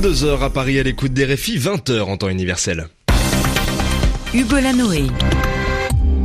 [0.00, 2.88] 22h à Paris à l'écoute des réfis, 20h en temps universel.
[4.32, 5.04] Hugo Lanoé.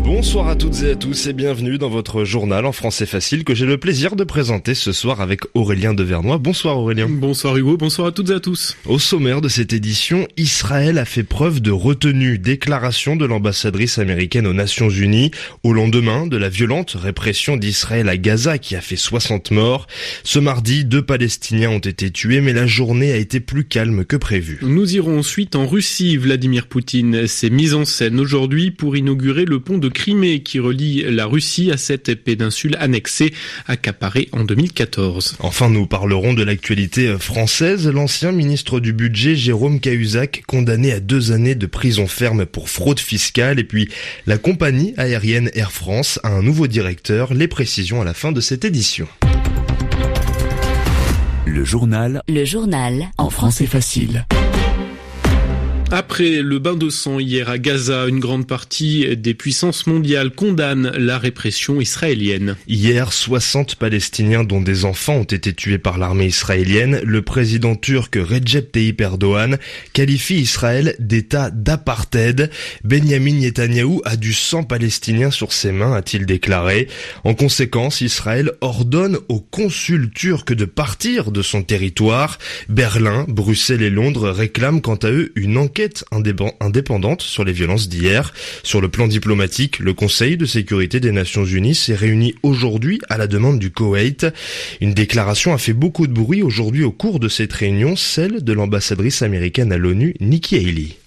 [0.06, 3.56] Bonsoir à toutes et à tous et bienvenue dans votre journal en français facile que
[3.56, 6.38] j'ai le plaisir de présenter ce soir avec Aurélien Devernois.
[6.38, 7.08] Bonsoir Aurélien.
[7.10, 8.78] Bonsoir Hugo, bonsoir à toutes et à tous.
[8.86, 12.38] Au sommaire de cette édition, Israël a fait preuve de retenue.
[12.38, 15.32] Déclaration de l'ambassadrice américaine aux Nations Unies
[15.64, 19.88] au lendemain de la violente répression d'Israël à Gaza qui a fait 60 morts.
[20.24, 24.18] Ce mardi, deux Palestiniens ont été tués mais la journée a été plus calme que
[24.18, 24.60] prévu.
[24.62, 26.16] Nous irons ensuite en Russie.
[26.18, 31.04] Vladimir Poutine s'est mis en scène aujourd'hui pour inaugurer le pont de Crimée qui relie
[31.10, 33.34] la Russie à cette péninsule annexée
[33.66, 35.38] accaparée en 2014.
[35.40, 37.88] Enfin, nous parlerons de l'actualité française.
[37.88, 43.00] L'ancien ministre du budget Jérôme Cahuzac condamné à deux années de prison ferme pour fraude
[43.00, 43.90] fiscale et puis
[44.28, 47.34] la compagnie aérienne Air France a un nouveau directeur.
[47.34, 49.08] Les précisions à la fin de cette édition.
[51.46, 52.22] Le journal.
[52.28, 53.12] Le journal.
[53.18, 54.26] En français facile.
[55.92, 60.92] Après le bain de sang hier à Gaza, une grande partie des puissances mondiales condamnent
[60.98, 62.56] la répression israélienne.
[62.68, 67.00] Hier, 60 Palestiniens dont des enfants ont été tués par l'armée israélienne.
[67.04, 69.58] Le président turc Recep Tayyip Erdogan
[69.94, 72.50] qualifie Israël d'état d'apartheid.
[72.84, 76.88] Benjamin Netanyahou a du sang palestinien sur ses mains, a-t-il déclaré.
[77.24, 82.40] En conséquence, Israël ordonne aux consuls turcs de partir de son territoire.
[82.70, 85.75] Berlin, Bruxelles et Londres réclament quant à eux une enquête
[86.60, 88.34] indépendante sur les violences d'hier.
[88.64, 93.18] Sur le plan diplomatique, le Conseil de sécurité des Nations Unies s'est réuni aujourd'hui à
[93.18, 94.28] la demande du Koweït.
[94.82, 98.54] Une déclaration a fait beaucoup de bruit aujourd'hui au cours de cette réunion, celle de
[98.54, 100.98] l'ambassadrice américaine à l'ONU, Nikki Haley.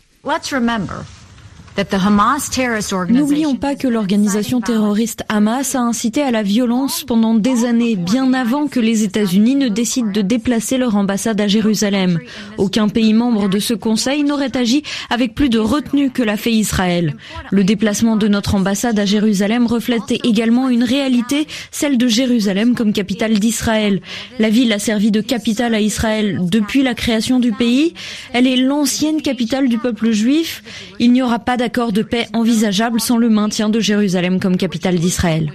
[3.08, 8.32] N'oublions pas que l'organisation terroriste Hamas a incité à la violence pendant des années, bien
[8.32, 12.18] avant que les États-Unis ne décident de déplacer leur ambassade à Jérusalem.
[12.56, 16.52] Aucun pays membre de ce Conseil n'aurait agi avec plus de retenue que l'a fait
[16.52, 17.14] Israël.
[17.50, 22.92] Le déplacement de notre ambassade à Jérusalem reflète également une réalité, celle de Jérusalem comme
[22.92, 24.00] capitale d'Israël.
[24.38, 27.94] La ville a servi de capitale à Israël depuis la création du pays.
[28.32, 30.62] Elle est l'ancienne capitale du peuple juif.
[30.98, 34.98] Il n'y aura pas accord de paix envisageable sans le maintien de Jérusalem comme capitale
[34.98, 35.52] d'Israël.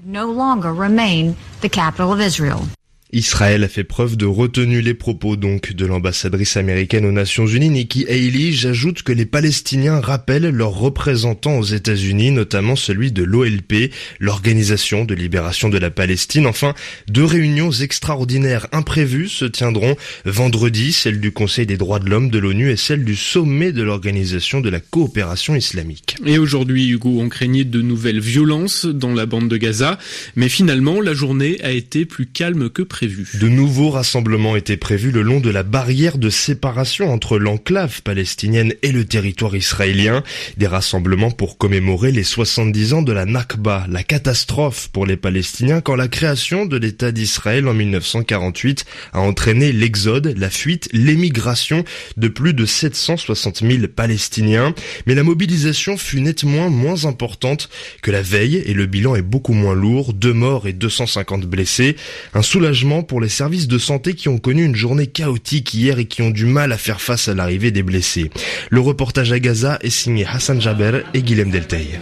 [3.13, 7.69] Israël a fait preuve de retenue les propos donc de l'ambassadrice américaine aux Nations Unies
[7.69, 8.51] Nikki Haley.
[8.53, 15.13] J'ajoute que les Palestiniens rappellent leurs représentants aux États-Unis, notamment celui de l'OLP, l'Organisation de
[15.13, 16.47] libération de la Palestine.
[16.47, 16.73] Enfin,
[17.07, 19.95] deux réunions extraordinaires imprévues se tiendront
[20.25, 23.83] vendredi, celle du Conseil des droits de l'homme de l'ONU et celle du sommet de
[23.83, 26.15] l'Organisation de la coopération islamique.
[26.25, 29.99] Et aujourd'hui, Hugo, on craignait de nouvelles violences dans la bande de Gaza,
[30.35, 33.02] mais finalement, la journée a été plus calme que prévu.
[33.07, 38.73] De nouveaux rassemblements étaient prévus le long de la barrière de séparation entre l'enclave palestinienne
[38.81, 40.23] et le territoire israélien.
[40.57, 45.81] Des rassemblements pour commémorer les 70 ans de la Nakba, la catastrophe pour les Palestiniens
[45.81, 51.83] quand la création de l'État d'Israël en 1948 a entraîné l'exode, la fuite, l'émigration
[52.17, 54.73] de plus de 760 000 Palestiniens.
[55.07, 57.69] Mais la mobilisation fut nettement moins importante
[58.01, 61.95] que la veille et le bilan est beaucoup moins lourd, deux morts et 250 blessés.
[62.33, 66.05] Un soulagement pour les services de santé qui ont connu une journée chaotique hier et
[66.05, 68.29] qui ont du mal à faire face à l'arrivée des blessés.
[68.69, 71.99] Le reportage à Gaza est signé Hassan Jaber et Guilhem Delteil.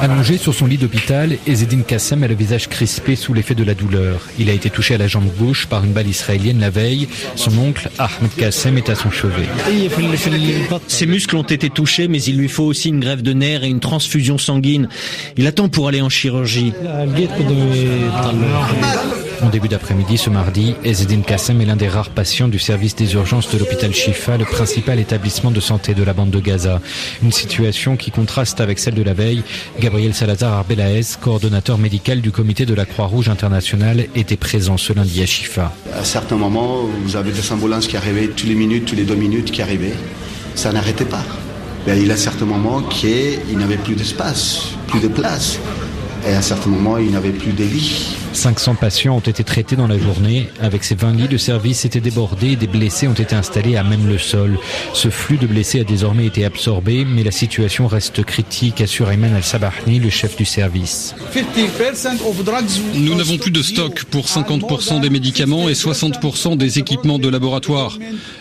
[0.00, 3.74] Allongé sur son lit d'hôpital, Ezedine Kassem a le visage crispé sous l'effet de la
[3.74, 4.20] douleur.
[4.36, 7.06] Il a été touché à la jambe gauche par une balle israélienne la veille.
[7.36, 9.46] Son oncle, Ahmed Kassem, est à son chevet.
[10.88, 13.68] Ses muscles ont été touchés, mais il lui faut aussi une grève de nerfs et
[13.68, 14.88] une transfusion sanguine.
[15.36, 16.72] Il attend pour aller en chirurgie.
[19.42, 23.14] En début d'après-midi ce mardi, Ezedine Kassem est l'un des rares patients du service des
[23.14, 26.80] urgences de l'hôpital Shifa, le principal établissement de santé de la bande de Gaza.
[27.22, 29.42] Une situation qui contraste avec celle de la veille.
[29.80, 35.20] Gabriel Salazar Arbelaez, coordonnateur médical du comité de la Croix-Rouge internationale, était présent ce lundi
[35.22, 35.72] à Shifa.
[35.92, 39.16] À certains moments, vous avez des ambulances qui arrivaient toutes les minutes, toutes les deux
[39.16, 39.96] minutes qui arrivaient.
[40.54, 41.24] Ça n'arrêtait pas.
[41.86, 45.58] Mais il y a certains moments qu'il n'y avait plus d'espace, plus de place.
[46.24, 48.16] Et à certains moments, il n'y avait plus de lits.
[48.32, 50.48] 500 patients ont été traités dans la journée.
[50.60, 53.82] Avec ces 20 lits, de service étaient débordés et des blessés ont été installés à
[53.82, 54.58] même le sol.
[54.92, 59.34] Ce flux de blessés a désormais été absorbé, mais la situation reste critique, assure Ayman
[59.34, 61.14] Al-Sabahni, le chef du service.
[62.94, 67.98] Nous n'avons plus de stock pour 50% des médicaments et 60% des équipements de laboratoire.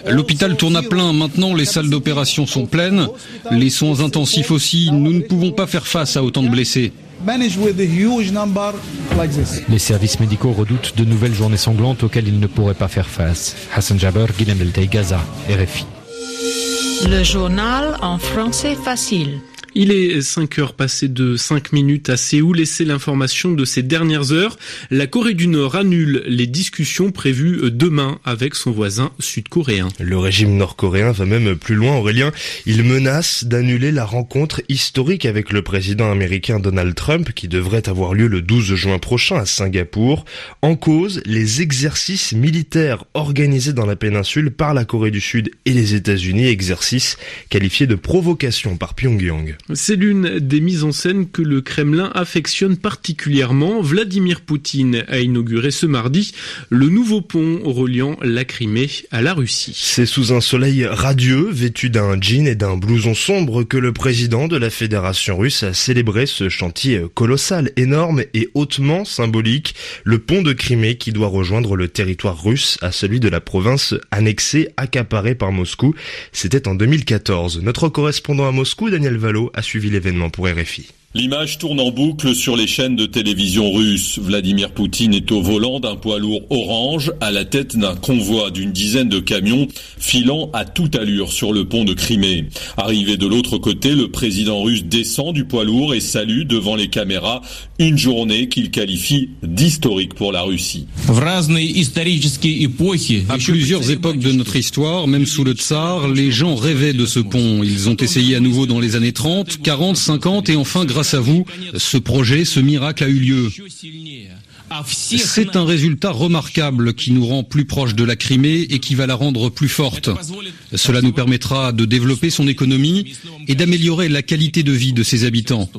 [0.08, 1.14] L'hôpital tourne à plein.
[1.14, 3.08] Maintenant, les salles d'opération sont pleines.
[3.50, 4.92] Les soins intensifs aussi.
[4.92, 6.92] Nous ne pouvons pas faire face à autant de blessés.
[9.70, 13.56] Les services médicaux redoutent de nouvelles journées sanglantes auxquelles ils ne pourraient pas faire face.
[13.76, 14.60] Hassan Jaber, Guilhem
[14.90, 15.20] Gaza,
[15.50, 15.86] RFI.
[17.10, 19.42] Le journal en français facile.
[19.74, 24.34] Il est 5 heures passées de 5 minutes à Séoul et l'information de ces dernières
[24.34, 24.58] heures.
[24.90, 29.88] La Corée du Nord annule les discussions prévues demain avec son voisin sud-coréen.
[29.98, 32.34] Le régime nord-coréen va même plus loin, Aurélien.
[32.66, 38.14] Il menace d'annuler la rencontre historique avec le président américain Donald Trump qui devrait avoir
[38.14, 40.26] lieu le 12 juin prochain à Singapour.
[40.62, 45.72] En cause, les exercices militaires organisés dans la péninsule par la Corée du Sud et
[45.72, 47.16] les États-Unis, exercices
[47.50, 49.56] qualifiés de provocation par Pyongyang.
[49.74, 53.82] C'est l'une des mises en scène que le Kremlin affectionne particulièrement.
[53.82, 56.34] Vladimir Poutine a inauguré ce mardi
[56.70, 59.74] le nouveau pont reliant la Crimée à la Russie.
[59.76, 64.48] C'est sous un soleil radieux, vêtu d'un jean et d'un blouson sombre, que le président
[64.48, 70.42] de la Fédération russe a célébré ce chantier colossal, énorme et hautement symbolique, le pont
[70.42, 75.36] de Crimée qui doit rejoindre le territoire russe à celui de la province annexée, accaparée
[75.36, 75.94] par Moscou.
[76.32, 77.62] C'était en 2014.
[77.62, 80.94] Notre correspondant à Moscou, Daniel Valo, a suivi l'événement pour RFI.
[81.14, 84.18] L'image tourne en boucle sur les chaînes de télévision russes.
[84.18, 88.72] Vladimir Poutine est au volant d'un poids lourd orange à la tête d'un convoi d'une
[88.72, 89.68] dizaine de camions
[89.98, 92.46] filant à toute allure sur le pont de Crimée.
[92.78, 96.88] Arrivé de l'autre côté, le président russe descend du poids lourd et salue devant les
[96.88, 97.42] caméras
[97.78, 100.88] une journée qu'il qualifie d'historique pour la Russie.
[103.28, 107.20] À plusieurs époques de notre histoire, même sous le tsar, les gens rêvaient de ce
[107.20, 107.64] pont.
[107.64, 111.16] Ils ont essayé à nouveau dans les années 30, 40, 50 et enfin grâce grâce
[111.16, 111.46] à vous,
[111.78, 113.50] ce projet, ce miracle a eu lieu.
[114.86, 119.08] C'est un résultat remarquable qui nous rend plus proches de la Crimée et qui va
[119.08, 120.12] la rendre plus forte.
[120.76, 123.14] Cela nous permettra de développer son économie
[123.48, 125.70] et d'améliorer la qualité de vie de ses habitants.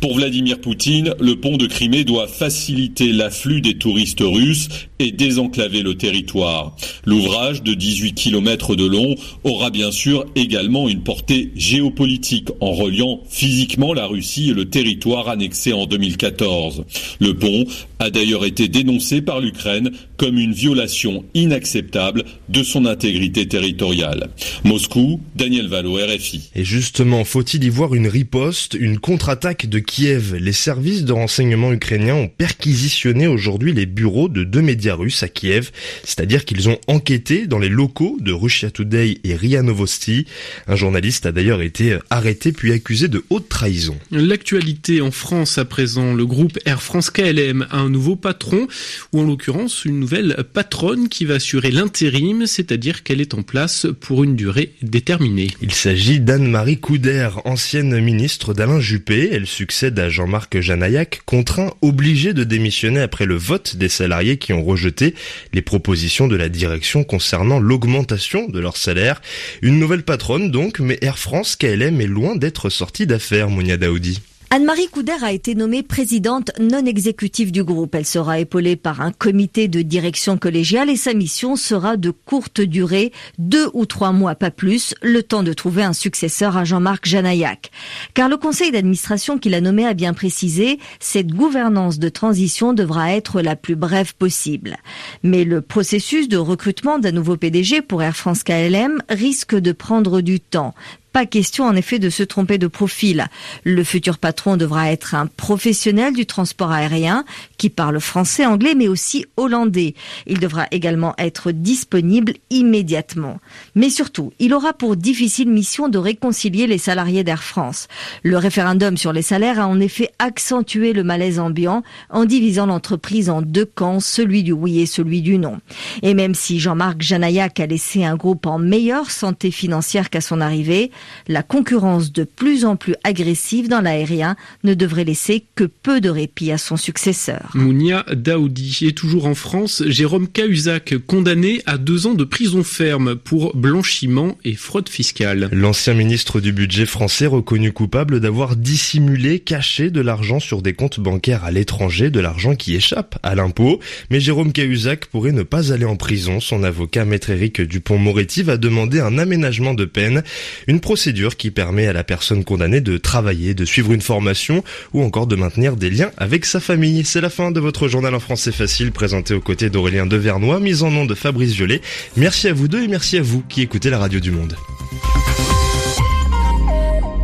[0.00, 4.68] Pour Vladimir Poutine, le pont de Crimée doit faciliter l'afflux des touristes russes
[4.98, 6.76] et désenclaver le territoire.
[7.06, 9.14] L'ouvrage de 18 km de long
[9.44, 15.28] aura bien sûr également une portée géopolitique en reliant physiquement la Russie et le territoire
[15.28, 16.84] annexé en 2014.
[17.20, 17.64] Le pont
[17.98, 24.28] a d'ailleurs été dénoncé par l'Ukraine comme une violation inacceptable de son intégrité territoriale.
[24.64, 26.50] Moscou, Daniel Valo, RFI.
[26.56, 30.34] Et justement, faut-il y voir une riposte, une contre-attaque de Kiev?
[30.34, 35.28] Les services de renseignement ukrainiens ont perquisitionné aujourd'hui les bureaux de deux médias russes à
[35.28, 35.70] Kiev,
[36.02, 40.26] c'est-à-dire qu'ils ont enquêté dans les locaux de Russia Today et RIA Novosti.
[40.66, 43.96] Un journaliste a d'ailleurs été arrêté puis accusé de haute trahison.
[44.10, 48.66] L'actualité en France à présent, le groupe Air France KLM a un nouveau patron,
[49.12, 53.86] ou en l'occurrence une nouvelle patronne qui va assurer l'intérim, c'est-à-dire qu'elle est en place
[54.00, 55.48] pour une durée déterminée.
[55.60, 59.28] Il s'agit d'Anne-Marie Couder, ancienne ministre d'Alain Juppé.
[59.32, 64.52] Elle succède à Jean-Marc Janaillac, contraint, obligé de démissionner après le vote des salariés qui
[64.52, 65.14] ont rejeté
[65.52, 69.20] les propositions de la direction concernant l'augmentation de leur salaire.
[69.62, 74.20] Une nouvelle patronne donc, mais Air France KLM est loin d'être sortie d'affaires, Mounia Daoudi.
[74.52, 77.94] Anne-Marie Couder a été nommée présidente non exécutive du groupe.
[77.94, 82.60] Elle sera épaulée par un comité de direction collégiale et sa mission sera de courte
[82.60, 87.06] durée, deux ou trois mois, pas plus, le temps de trouver un successeur à Jean-Marc
[87.06, 87.70] Janaillac.
[88.12, 93.12] Car le conseil d'administration qu'il a nommé a bien précisé, cette gouvernance de transition devra
[93.12, 94.78] être la plus brève possible.
[95.22, 100.22] Mais le processus de recrutement d'un nouveau PDG pour Air France KLM risque de prendre
[100.22, 100.74] du temps.
[101.12, 103.26] Pas question en effet de se tromper de profil.
[103.64, 107.24] Le futur patron devra être un professionnel du transport aérien
[107.58, 109.94] qui parle français, anglais mais aussi hollandais.
[110.28, 113.40] Il devra également être disponible immédiatement.
[113.74, 117.88] Mais surtout, il aura pour difficile mission de réconcilier les salariés d'Air France.
[118.22, 123.30] Le référendum sur les salaires a en effet accentué le malaise ambiant en divisant l'entreprise
[123.30, 125.58] en deux camps, celui du oui et celui du non.
[126.02, 130.40] Et même si Jean-Marc Janaillac a laissé un groupe en meilleure santé financière qu'à son
[130.40, 130.92] arrivée,
[131.28, 136.08] la concurrence de plus en plus agressive dans l'aérien ne devrait laisser que peu de
[136.08, 137.50] répit à son successeur.
[137.54, 139.82] Mounia Daoudi est toujours en France.
[139.86, 145.48] Jérôme Cahuzac, condamné à deux ans de prison ferme pour blanchiment et fraude fiscale.
[145.52, 151.00] L'ancien ministre du budget français reconnu coupable d'avoir dissimulé, caché de l'argent sur des comptes
[151.00, 153.80] bancaires à l'étranger, de l'argent qui échappe à l'impôt.
[154.10, 156.40] Mais Jérôme Cahuzac pourrait ne pas aller en prison.
[156.40, 160.22] Son avocat, maître Éric Dupont-Moretti, va demander un aménagement de peine.
[160.66, 165.04] Une procédure qui permet à la personne condamnée de travailler, de suivre une formation ou
[165.04, 167.04] encore de maintenir des liens avec sa famille.
[167.04, 170.82] C'est la fin de votre journal en français facile présenté aux côtés d'Aurélien Devernois, mise
[170.82, 171.80] en nom de Fabrice Violet.
[172.16, 174.56] Merci à vous deux et merci à vous qui écoutez la radio du monde.